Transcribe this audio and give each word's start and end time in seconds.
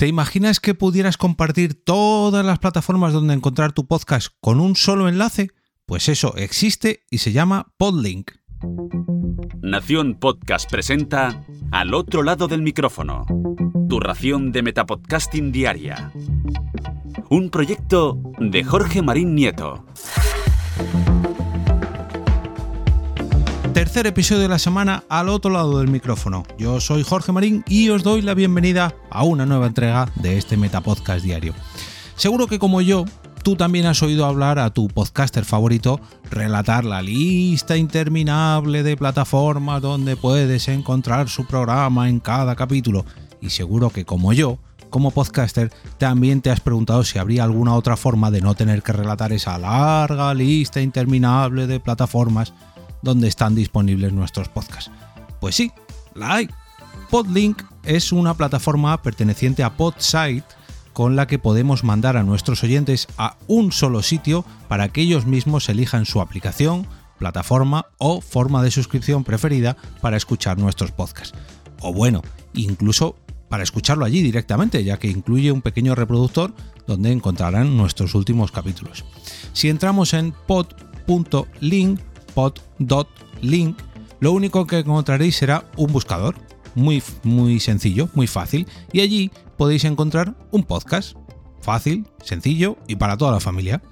¿Te 0.00 0.06
imaginas 0.06 0.60
que 0.60 0.74
pudieras 0.74 1.18
compartir 1.18 1.84
todas 1.84 2.42
las 2.42 2.58
plataformas 2.58 3.12
donde 3.12 3.34
encontrar 3.34 3.72
tu 3.72 3.86
podcast 3.86 4.28
con 4.40 4.58
un 4.58 4.74
solo 4.74 5.10
enlace? 5.10 5.50
Pues 5.84 6.08
eso 6.08 6.34
existe 6.38 7.04
y 7.10 7.18
se 7.18 7.32
llama 7.32 7.74
Podlink. 7.76 8.30
Nación 9.60 10.14
Podcast 10.18 10.70
presenta 10.70 11.44
Al 11.70 11.92
otro 11.92 12.22
lado 12.22 12.48
del 12.48 12.62
micrófono, 12.62 13.26
tu 13.90 14.00
ración 14.00 14.52
de 14.52 14.62
Metapodcasting 14.62 15.52
Diaria. 15.52 16.10
Un 17.28 17.50
proyecto 17.50 18.22
de 18.38 18.64
Jorge 18.64 19.02
Marín 19.02 19.34
Nieto. 19.34 19.84
Tercer 23.80 24.06
episodio 24.06 24.42
de 24.42 24.48
la 24.48 24.58
semana 24.58 25.04
al 25.08 25.30
otro 25.30 25.50
lado 25.50 25.78
del 25.78 25.88
micrófono. 25.88 26.42
Yo 26.58 26.82
soy 26.82 27.02
Jorge 27.02 27.32
Marín 27.32 27.64
y 27.66 27.88
os 27.88 28.02
doy 28.02 28.20
la 28.20 28.34
bienvenida 28.34 28.94
a 29.08 29.24
una 29.24 29.46
nueva 29.46 29.68
entrega 29.68 30.06
de 30.16 30.36
este 30.36 30.58
Metapodcast 30.58 31.24
diario. 31.24 31.54
Seguro 32.14 32.46
que 32.46 32.58
como 32.58 32.82
yo, 32.82 33.06
tú 33.42 33.56
también 33.56 33.86
has 33.86 34.02
oído 34.02 34.26
hablar 34.26 34.58
a 34.58 34.68
tu 34.68 34.88
podcaster 34.88 35.46
favorito 35.46 35.98
relatar 36.30 36.84
la 36.84 37.00
lista 37.00 37.78
interminable 37.78 38.82
de 38.82 38.98
plataformas 38.98 39.80
donde 39.80 40.14
puedes 40.14 40.68
encontrar 40.68 41.30
su 41.30 41.46
programa 41.46 42.10
en 42.10 42.20
cada 42.20 42.56
capítulo. 42.56 43.06
Y 43.40 43.48
seguro 43.48 43.88
que 43.88 44.04
como 44.04 44.34
yo, 44.34 44.58
como 44.90 45.10
podcaster, 45.10 45.72
también 45.96 46.42
te 46.42 46.50
has 46.50 46.60
preguntado 46.60 47.02
si 47.02 47.18
habría 47.18 47.44
alguna 47.44 47.74
otra 47.74 47.96
forma 47.96 48.30
de 48.30 48.42
no 48.42 48.54
tener 48.54 48.82
que 48.82 48.92
relatar 48.92 49.32
esa 49.32 49.56
larga 49.56 50.34
lista 50.34 50.82
interminable 50.82 51.66
de 51.66 51.80
plataformas 51.80 52.52
donde 53.02 53.28
están 53.28 53.54
disponibles 53.54 54.12
nuestros 54.12 54.48
podcasts. 54.48 54.90
Pues 55.40 55.54
sí, 55.54 55.72
la 56.14 56.34
hay. 56.34 56.50
Podlink 57.10 57.62
es 57.84 58.12
una 58.12 58.34
plataforma 58.34 59.02
perteneciente 59.02 59.62
a 59.62 59.76
Podsite 59.76 60.44
con 60.92 61.16
la 61.16 61.26
que 61.26 61.38
podemos 61.38 61.84
mandar 61.84 62.16
a 62.16 62.22
nuestros 62.22 62.62
oyentes 62.62 63.08
a 63.16 63.36
un 63.46 63.72
solo 63.72 64.02
sitio 64.02 64.44
para 64.68 64.88
que 64.88 65.02
ellos 65.02 65.26
mismos 65.26 65.68
elijan 65.68 66.04
su 66.04 66.20
aplicación, 66.20 66.86
plataforma 67.18 67.86
o 67.98 68.20
forma 68.20 68.62
de 68.62 68.70
suscripción 68.70 69.24
preferida 69.24 69.76
para 70.00 70.16
escuchar 70.16 70.58
nuestros 70.58 70.90
podcasts. 70.90 71.36
O 71.80 71.92
bueno, 71.92 72.22
incluso 72.54 73.16
para 73.48 73.62
escucharlo 73.62 74.04
allí 74.04 74.22
directamente, 74.22 74.84
ya 74.84 74.98
que 74.98 75.08
incluye 75.08 75.50
un 75.52 75.62
pequeño 75.62 75.94
reproductor 75.94 76.52
donde 76.86 77.12
encontrarán 77.12 77.76
nuestros 77.76 78.14
últimos 78.14 78.52
capítulos. 78.52 79.04
Si 79.52 79.68
entramos 79.68 80.14
en 80.14 80.32
pod.link 80.46 82.00
pod.link, 82.34 83.78
lo 84.20 84.32
único 84.32 84.66
que 84.66 84.78
encontraréis 84.78 85.36
será 85.36 85.70
un 85.76 85.92
buscador, 85.92 86.36
muy, 86.74 87.02
muy 87.22 87.60
sencillo, 87.60 88.08
muy 88.14 88.26
fácil, 88.26 88.66
y 88.92 89.00
allí 89.00 89.30
podéis 89.56 89.84
encontrar 89.84 90.34
un 90.50 90.64
podcast, 90.64 91.16
fácil, 91.60 92.06
sencillo 92.22 92.76
y 92.86 92.96
para 92.96 93.16
toda 93.16 93.32
la 93.32 93.40
familia. 93.40 93.82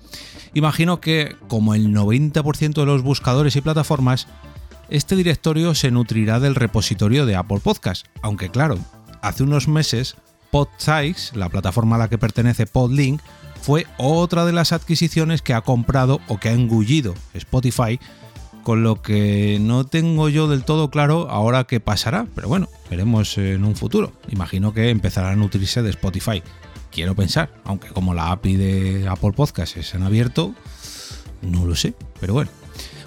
Imagino 0.54 1.00
que, 1.00 1.36
como 1.48 1.74
el 1.74 1.94
90% 1.94 2.74
de 2.74 2.86
los 2.86 3.02
buscadores 3.02 3.56
y 3.56 3.60
plataformas, 3.60 4.26
este 4.88 5.16
directorio 5.16 5.74
se 5.74 5.90
nutrirá 5.90 6.40
del 6.40 6.54
repositorio 6.54 7.26
de 7.26 7.36
Apple 7.36 7.60
Podcast, 7.60 8.06
aunque 8.22 8.48
claro, 8.48 8.78
hace 9.20 9.42
unos 9.42 9.68
meses 9.68 10.16
Podsize, 10.50 11.36
la 11.36 11.50
plataforma 11.50 11.96
a 11.96 11.98
la 11.98 12.08
que 12.08 12.16
pertenece 12.16 12.66
Podlink, 12.66 13.20
fue 13.60 13.86
otra 13.98 14.46
de 14.46 14.52
las 14.52 14.72
adquisiciones 14.72 15.42
que 15.42 15.52
ha 15.52 15.60
comprado 15.60 16.20
o 16.28 16.38
que 16.38 16.48
ha 16.48 16.52
engullido 16.52 17.14
Spotify 17.34 18.00
con 18.68 18.82
lo 18.82 19.00
que 19.00 19.56
no 19.62 19.84
tengo 19.84 20.28
yo 20.28 20.46
del 20.46 20.62
todo 20.62 20.90
claro 20.90 21.30
ahora 21.30 21.64
qué 21.64 21.80
pasará, 21.80 22.26
pero 22.34 22.48
bueno, 22.48 22.68
veremos 22.90 23.38
en 23.38 23.64
un 23.64 23.74
futuro. 23.74 24.12
Imagino 24.28 24.74
que 24.74 24.90
empezarán 24.90 25.32
a 25.32 25.36
nutrirse 25.36 25.80
de 25.80 25.88
Spotify. 25.88 26.42
Quiero 26.90 27.16
pensar, 27.16 27.48
aunque 27.64 27.88
como 27.88 28.12
la 28.12 28.30
API 28.30 28.56
de 28.56 29.08
Apple 29.08 29.32
Podcasts 29.32 29.78
es 29.78 29.94
en 29.94 30.02
abierto, 30.02 30.54
no 31.40 31.64
lo 31.64 31.74
sé, 31.74 31.94
pero 32.20 32.34
bueno. 32.34 32.50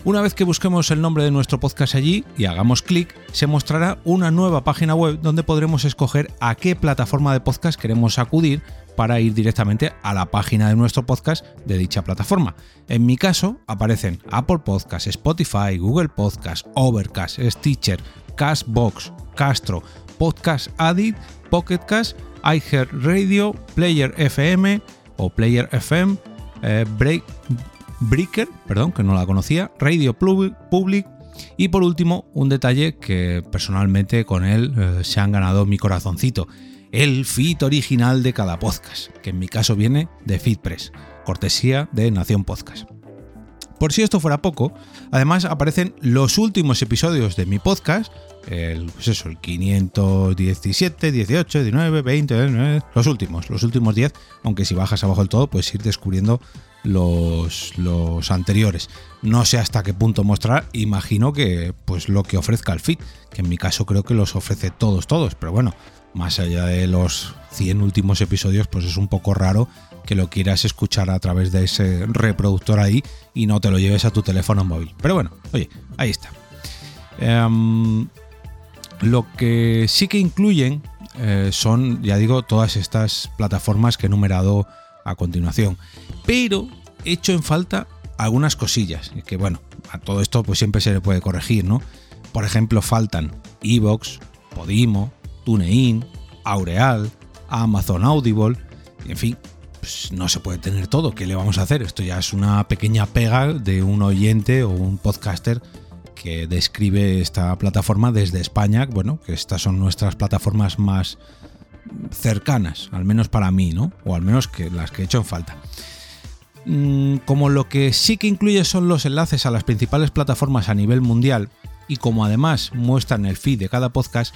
Una 0.04 0.22
vez 0.22 0.34
que 0.34 0.44
busquemos 0.46 0.90
el 0.90 1.00
nombre 1.00 1.24
de 1.24 1.30
nuestro 1.30 1.60
podcast 1.60 1.94
allí 1.94 2.26
y 2.36 2.46
hagamos 2.46 2.82
clic, 2.82 3.16
se 3.34 3.46
mostrará 3.46 4.00
una 4.04 4.32
nueva 4.32 4.64
página 4.64 4.96
web 4.96 5.20
donde 5.22 5.44
podremos 5.44 5.86
escoger 5.86 6.32
a 6.40 6.56
qué 6.56 6.76
plataforma 6.76 7.34
de 7.34 7.40
podcast 7.40 7.80
queremos 7.80 8.18
acudir 8.18 8.64
para 8.96 9.20
ir 9.20 9.36
directamente 9.36 9.94
a 10.02 10.16
la 10.16 10.26
página 10.32 10.70
de 10.70 10.76
nuestro 10.76 11.06
podcast 11.06 11.46
de 11.68 11.78
dicha 11.78 12.04
plataforma. 12.04 12.56
En 12.88 13.06
mi 13.06 13.16
caso 13.16 13.60
aparecen 13.68 14.20
Apple 14.32 14.58
Podcasts, 14.66 15.06
Spotify, 15.06 15.78
Google 15.78 16.10
Podcasts, 16.10 16.68
Overcast, 16.74 17.40
Stitcher, 17.40 18.00
Castbox, 18.36 19.14
Castro, 19.36 19.84
Podcast 20.18 20.70
Addict, 20.80 21.20
Pocket 21.52 21.86
Cast, 21.86 22.18
iHeartRadio, 22.44 23.54
Player 23.76 24.16
FM 24.18 24.82
o 25.18 25.30
Player 25.30 25.70
FM, 25.72 26.18
eh, 26.64 26.86
Breaker, 28.02 28.50
perdón, 28.68 28.92
que 28.92 29.04
no 29.04 29.14
la 29.14 29.26
conocía, 29.26 29.72
Radio 29.80 30.14
Public 30.14 31.08
y 31.58 31.70
por 31.70 31.84
último 31.84 32.26
un 32.34 32.50
detalle 32.50 32.98
que 32.98 33.44
personalmente 33.52 34.26
con 34.26 34.44
él 34.44 34.74
eh, 34.78 35.04
se 35.04 35.20
han 35.20 35.32
ganado 35.32 35.66
mi 35.66 35.78
corazoncito 35.78 36.48
el 36.92 37.26
feed 37.26 37.64
original 37.64 38.22
de 38.22 38.34
cada 38.34 38.60
podcast, 38.60 39.16
que 39.20 39.30
en 39.30 39.40
mi 39.40 39.48
caso 39.48 39.76
viene 39.76 40.10
de 40.26 40.40
FeedPress, 40.40 40.92
cortesía 41.24 41.88
de 41.94 42.12
Nación 42.12 42.44
Podcast. 42.44 42.90
Por 43.82 43.94
si 43.94 44.04
esto 44.04 44.20
fuera 44.20 44.44
poco, 44.44 44.72
además 45.10 45.44
aparecen 45.44 45.96
los 46.02 46.38
últimos 46.38 46.80
episodios 46.84 47.36
de 47.36 47.48
mi 47.48 47.58
podcast, 47.58 48.14
el, 48.48 48.86
pues 48.86 49.08
eso, 49.08 49.28
el 49.28 49.40
517, 49.40 51.12
18, 51.12 51.64
19, 51.64 52.04
20, 52.04 52.84
los 52.94 53.08
últimos, 53.08 53.50
los 53.50 53.64
últimos 53.64 53.96
10, 53.96 54.14
aunque 54.44 54.66
si 54.66 54.76
bajas 54.76 55.04
abajo 55.04 55.22
del 55.22 55.30
todo 55.30 55.50
puedes 55.50 55.74
ir 55.74 55.82
descubriendo 55.82 56.40
los, 56.84 57.76
los 57.80 58.30
anteriores. 58.30 58.88
No 59.24 59.46
sé 59.46 59.58
hasta 59.58 59.82
qué 59.82 59.96
punto 59.96 60.24
mostrar, 60.24 60.68
imagino 60.74 61.34
que 61.34 61.74
pues 61.86 62.08
lo 62.08 62.22
que 62.22 62.38
ofrezca 62.38 62.74
el 62.74 62.82
feed, 62.82 63.00
que 63.32 63.42
en 63.42 63.50
mi 63.50 63.58
caso 63.58 63.88
creo 63.88 64.04
que 64.04 64.14
los 64.14 64.36
ofrece 64.36 64.70
todos, 64.70 65.08
todos, 65.08 65.34
pero 65.34 65.54
bueno, 65.54 65.74
más 66.14 66.40
allá 66.40 66.66
de 66.66 66.86
los 66.86 67.34
100 67.54 67.82
últimos 67.82 68.22
episodios, 68.22 68.68
pues 68.68 68.86
es 68.86 68.98
un 68.98 69.08
poco 69.08 69.34
raro 69.34 69.68
que 70.06 70.16
lo 70.16 70.30
quieras 70.30 70.66
escuchar 70.66 71.10
a 71.10 71.20
través 71.20 71.52
de 71.52 71.64
ese 71.64 72.06
reproductor 72.08 72.80
ahí 72.80 73.04
y 73.34 73.46
no 73.46 73.60
te 73.60 73.72
lo 73.72 73.80
lleves 73.80 74.06
a 74.06 74.12
tu 74.12 74.22
teléfono 74.22 74.64
móvil. 74.64 74.94
Pero 75.02 75.16
bueno, 75.16 75.32
oye, 75.54 75.70
ahí 75.98 76.10
está. 76.10 76.30
Em, 77.20 78.08
lo 79.02 79.26
que 79.38 79.86
sí 79.88 80.08
que 80.08 80.18
incluyen 80.18 80.82
eh, 81.18 81.50
son, 81.52 82.02
ya 82.04 82.18
digo, 82.18 82.44
todas 82.44 82.76
estas 82.76 83.30
plataformas 83.38 83.98
que 83.98 84.08
he 84.08 84.10
numerado 84.10 84.68
a 85.06 85.16
continuación. 85.16 85.78
Pero 86.26 86.68
he 87.04 87.14
hecho 87.14 87.34
en 87.34 87.44
falta 87.44 87.88
algunas 88.18 88.56
cosillas, 88.56 89.12
que 89.26 89.38
bueno, 89.38 89.62
a 89.92 89.98
todo 89.98 90.22
esto 90.22 90.44
pues 90.44 90.60
siempre 90.60 90.82
se 90.82 90.94
le 90.94 91.02
puede 91.02 91.22
corregir, 91.22 91.66
¿no? 91.66 91.82
Por 92.32 92.46
ejemplo, 92.46 92.82
faltan 92.82 93.32
Evox, 93.62 94.20
Podimo, 94.56 95.12
TuneIn, 95.46 96.06
Aureal, 96.44 97.12
Amazon 97.50 98.04
Audible, 98.04 98.58
en 99.06 99.18
fin, 99.18 99.38
pues 99.82 100.12
no 100.12 100.30
se 100.30 100.40
puede 100.40 100.60
tener 100.60 100.88
todo. 100.88 101.14
¿Qué 101.14 101.26
le 101.26 101.36
vamos 101.36 101.58
a 101.58 101.64
hacer? 101.64 101.82
Esto 101.82 102.04
ya 102.04 102.20
es 102.20 102.34
una 102.34 102.68
pequeña 102.68 103.08
pega 103.08 103.52
de 103.52 103.82
un 103.82 104.04
oyente 104.04 104.64
o 104.64 104.70
un 104.70 105.00
podcaster 105.00 105.60
que 106.14 106.46
describe 106.46 107.20
esta 107.20 107.58
plataforma 107.58 108.12
desde 108.12 108.40
España. 108.40 108.86
Bueno, 108.86 109.20
que 109.26 109.34
estas 109.34 109.64
son 109.64 109.80
nuestras 109.80 110.16
plataformas 110.16 110.78
más 110.78 111.18
cercanas, 112.12 112.90
al 112.92 113.06
menos 113.06 113.28
para 113.28 113.50
mí, 113.50 113.72
¿no? 113.72 113.92
O 114.06 114.14
al 114.14 114.22
menos 114.22 114.48
que 114.48 114.70
las 114.70 114.92
que 114.92 115.02
he 115.02 115.06
hecho 115.06 115.18
en 115.18 115.26
falta. 115.26 115.58
Mm, 116.66 117.18
como 117.26 117.50
lo 117.50 117.68
que 117.68 117.92
sí 117.92 118.18
que 118.18 118.28
incluye 118.28 118.64
son 118.66 118.88
los 118.88 119.08
enlaces 119.08 119.48
a 119.48 119.52
las 119.52 119.64
principales 119.64 120.12
plataformas 120.12 120.70
a 120.70 120.76
nivel 120.76 121.02
mundial 121.02 121.50
y 121.88 121.98
como 121.98 122.24
además 122.24 122.70
muestran 122.76 123.26
el 123.26 123.36
feed 123.36 123.58
de 123.58 123.70
cada 123.70 123.90
podcast, 123.90 124.36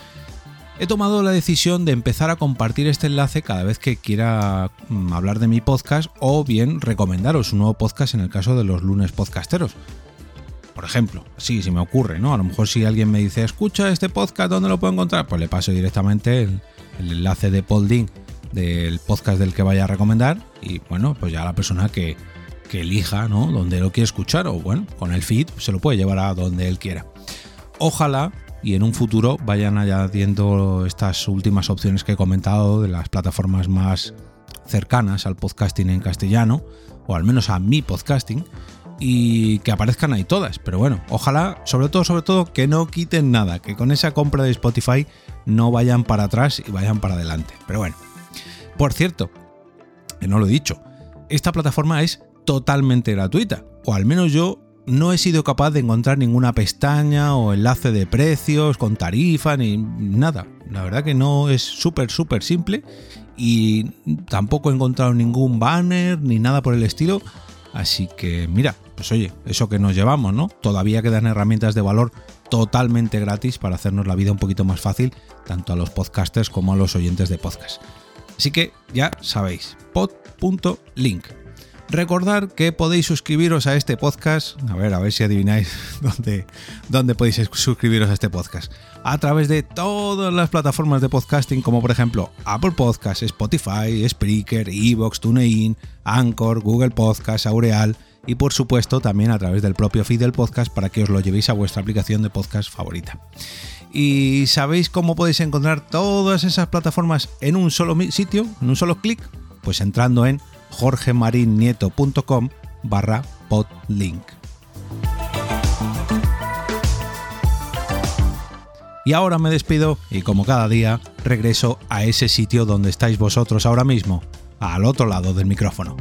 he 0.79 0.87
tomado 0.87 1.23
la 1.23 1.31
decisión 1.31 1.85
de 1.85 1.93
empezar 1.93 2.29
a 2.29 2.35
compartir 2.35 2.87
este 2.87 3.07
enlace 3.07 3.41
cada 3.41 3.63
vez 3.63 3.79
que 3.79 3.95
quiera 3.95 4.71
mm, 4.89 5.13
hablar 5.13 5.39
de 5.39 5.47
mi 5.47 5.61
podcast 5.61 6.09
o 6.19 6.43
bien 6.43 6.81
recomendaros 6.81 7.53
un 7.53 7.59
nuevo 7.59 7.75
podcast 7.75 8.13
en 8.13 8.19
el 8.19 8.29
caso 8.29 8.57
de 8.57 8.63
los 8.63 8.83
lunes 8.83 9.11
podcasteros. 9.11 9.75
Por 10.73 10.83
ejemplo, 10.83 11.23
sí, 11.37 11.61
si 11.61 11.71
me 11.71 11.79
ocurre, 11.79 12.19
¿no? 12.19 12.33
A 12.33 12.37
lo 12.37 12.43
mejor 12.43 12.67
si 12.67 12.83
alguien 12.83 13.09
me 13.09 13.19
dice, 13.19 13.43
escucha 13.43 13.89
este 13.89 14.09
podcast, 14.09 14.49
¿dónde 14.49 14.67
lo 14.67 14.77
puedo 14.77 14.91
encontrar? 14.91 15.25
Pues 15.27 15.39
le 15.39 15.47
paso 15.47 15.71
directamente 15.71 16.43
el, 16.43 16.61
enlace 16.99 17.49
de 17.49 17.63
Polding 17.63 18.07
del 18.51 18.99
podcast 18.99 19.39
del 19.39 19.53
que 19.53 19.63
vaya 19.63 19.85
a 19.85 19.87
recomendar 19.87 20.37
y 20.61 20.79
bueno, 20.89 21.15
pues 21.17 21.31
ya 21.31 21.45
la 21.45 21.53
persona 21.53 21.87
que, 21.89 22.17
que 22.69 22.81
elija, 22.81 23.29
¿no? 23.29 23.51
Donde 23.51 23.79
lo 23.79 23.91
quiere 23.91 24.05
escuchar 24.05 24.47
o 24.47 24.53
bueno, 24.53 24.85
con 24.99 25.13
el 25.13 25.23
feed 25.23 25.47
se 25.57 25.71
lo 25.71 25.79
puede 25.79 25.97
llevar 25.97 26.19
a 26.19 26.33
donde 26.33 26.67
él 26.67 26.79
quiera. 26.79 27.05
Ojalá 27.79 28.33
y 28.63 28.75
en 28.75 28.83
un 28.83 28.93
futuro 28.93 29.37
vayan 29.45 29.77
añadiendo 29.77 30.85
estas 30.85 31.27
últimas 31.27 31.69
opciones 31.69 32.03
que 32.03 32.13
he 32.13 32.15
comentado 32.15 32.81
de 32.81 32.87
las 32.87 33.09
plataformas 33.09 33.67
más 33.67 34.13
cercanas 34.65 35.25
al 35.25 35.35
podcasting 35.35 35.89
en 35.89 35.99
castellano, 35.99 36.63
o 37.07 37.15
al 37.15 37.23
menos 37.23 37.49
a 37.49 37.59
mi 37.59 37.81
podcasting, 37.81 38.45
y 38.99 39.59
que 39.59 39.71
aparezcan 39.71 40.13
ahí 40.13 40.23
todas. 40.23 40.59
Pero 40.59 40.79
bueno, 40.79 41.01
ojalá, 41.09 41.61
sobre 41.65 41.89
todo, 41.89 42.03
sobre 42.03 42.21
todo, 42.21 42.51
que 42.51 42.67
no 42.67 42.87
quiten 42.87 43.31
nada, 43.31 43.59
que 43.59 43.75
con 43.75 43.91
esa 43.91 44.11
compra 44.11 44.43
de 44.43 44.51
Spotify 44.51 45.05
no 45.45 45.71
vayan 45.71 46.03
para 46.03 46.23
atrás 46.23 46.63
y 46.65 46.71
vayan 46.71 46.99
para 46.99 47.15
adelante. 47.15 47.53
Pero 47.67 47.79
bueno. 47.79 47.95
Por 48.77 48.91
cierto, 48.91 49.31
que 50.19 50.27
no 50.27 50.39
lo 50.39 50.47
he 50.47 50.49
dicho, 50.49 50.81
esta 51.29 51.51
plataforma 51.51 52.03
es 52.03 52.21
totalmente 52.45 53.13
gratuita, 53.13 53.63
o 53.85 53.93
al 53.93 54.05
menos 54.05 54.33
yo 54.33 54.64
no 54.87 55.13
he 55.13 55.17
sido 55.17 55.43
capaz 55.43 55.71
de 55.71 55.79
encontrar 55.79 56.17
ninguna 56.17 56.53
pestaña 56.53 57.35
o 57.35 57.53
enlace 57.53 57.91
de 57.91 58.05
precios 58.05 58.77
con 58.77 58.95
tarifa 58.95 59.57
ni 59.57 59.77
nada. 59.77 60.47
La 60.69 60.83
verdad 60.83 61.03
que 61.03 61.13
no 61.13 61.49
es 61.49 61.61
súper, 61.61 62.11
súper 62.11 62.43
simple 62.43 62.83
y 63.37 63.85
tampoco 64.29 64.71
he 64.71 64.75
encontrado 64.75 65.13
ningún 65.13 65.59
banner 65.59 66.19
ni 66.21 66.39
nada 66.39 66.61
por 66.61 66.73
el 66.73 66.83
estilo. 66.83 67.21
Así 67.73 68.07
que 68.17 68.47
mira, 68.47 68.75
pues 68.95 69.11
oye, 69.11 69.31
eso 69.45 69.67
que 69.67 69.79
nos 69.79 69.95
llevamos, 69.95 70.33
¿no? 70.33 70.47
Todavía 70.47 71.01
quedan 71.01 71.27
herramientas 71.27 71.75
de 71.75 71.81
valor 71.81 72.11
totalmente 72.49 73.19
gratis 73.19 73.57
para 73.57 73.75
hacernos 73.75 74.07
la 74.07 74.15
vida 74.15 74.31
un 74.31 74.37
poquito 74.37 74.63
más 74.63 74.79
fácil, 74.79 75.13
tanto 75.45 75.73
a 75.73 75.75
los 75.75 75.89
podcasters 75.89 76.49
como 76.49 76.73
a 76.73 76.77
los 76.77 76.95
oyentes 76.95 77.27
de 77.29 77.37
podcast. 77.37 77.81
Así 78.37 78.51
que 78.51 78.71
ya 78.93 79.11
sabéis, 79.21 79.75
pod.link 79.93 81.25
Recordar 81.89 82.49
que 82.49 82.71
podéis 82.71 83.05
suscribiros 83.05 83.67
a 83.67 83.75
este 83.75 83.95
podcast. 83.95 84.59
A 84.69 84.75
ver, 84.75 84.93
a 84.93 84.99
ver 84.99 85.11
si 85.11 85.23
adivináis 85.23 85.69
dónde, 86.01 86.45
dónde 86.89 87.15
podéis 87.15 87.41
suscribiros 87.53 88.09
a 88.09 88.13
este 88.13 88.29
podcast. 88.29 88.71
A 89.03 89.17
través 89.19 89.47
de 89.47 89.61
todas 89.61 90.33
las 90.33 90.49
plataformas 90.49 91.01
de 91.01 91.09
podcasting, 91.09 91.61
como 91.61 91.81
por 91.81 91.91
ejemplo 91.91 92.31
Apple 92.43 92.71
Podcasts, 92.71 93.23
Spotify, 93.23 94.07
Spreaker, 94.07 94.67
Evox, 94.69 95.19
TuneIn, 95.19 95.77
Anchor, 96.03 96.59
Google 96.61 96.89
Podcasts, 96.89 97.45
Aureal 97.45 97.95
y 98.25 98.35
por 98.35 98.51
supuesto 98.51 98.99
también 98.99 99.29
a 99.29 99.37
través 99.37 99.61
del 99.61 99.75
propio 99.75 100.03
feed 100.03 100.19
del 100.19 100.31
podcast 100.31 100.73
para 100.73 100.89
que 100.89 101.03
os 101.03 101.09
lo 101.09 101.19
llevéis 101.19 101.49
a 101.49 101.53
vuestra 101.53 101.83
aplicación 101.83 102.23
de 102.23 102.31
podcast 102.31 102.71
favorita. 102.71 103.19
¿Y 103.93 104.45
sabéis 104.47 104.89
cómo 104.89 105.15
podéis 105.15 105.39
encontrar 105.39 105.87
todas 105.87 106.43
esas 106.43 106.67
plataformas 106.67 107.29
en 107.41 107.55
un 107.55 107.69
solo 107.69 107.95
sitio, 108.11 108.45
en 108.61 108.69
un 108.69 108.75
solo 108.75 108.99
clic? 108.99 109.19
Pues 109.61 109.79
entrando 109.81 110.25
en 110.25 110.41
jorgemarinieto.com 110.77 112.49
barra 112.83 113.21
podlink. 113.49 114.21
Y 119.05 119.13
ahora 119.13 119.37
me 119.37 119.51
despido 119.51 119.99
y 120.09 120.23
como 120.23 120.45
cada 120.45 120.67
día 120.67 120.99
regreso 121.23 121.77
a 121.89 122.03
ese 122.03 122.27
sitio 122.27 122.65
donde 122.65 122.89
estáis 122.89 123.19
vosotros 123.19 123.65
ahora 123.67 123.83
mismo, 123.83 124.23
al 124.59 124.83
otro 124.83 125.05
lado 125.05 125.33
del 125.33 125.45
micrófono. 125.45 125.95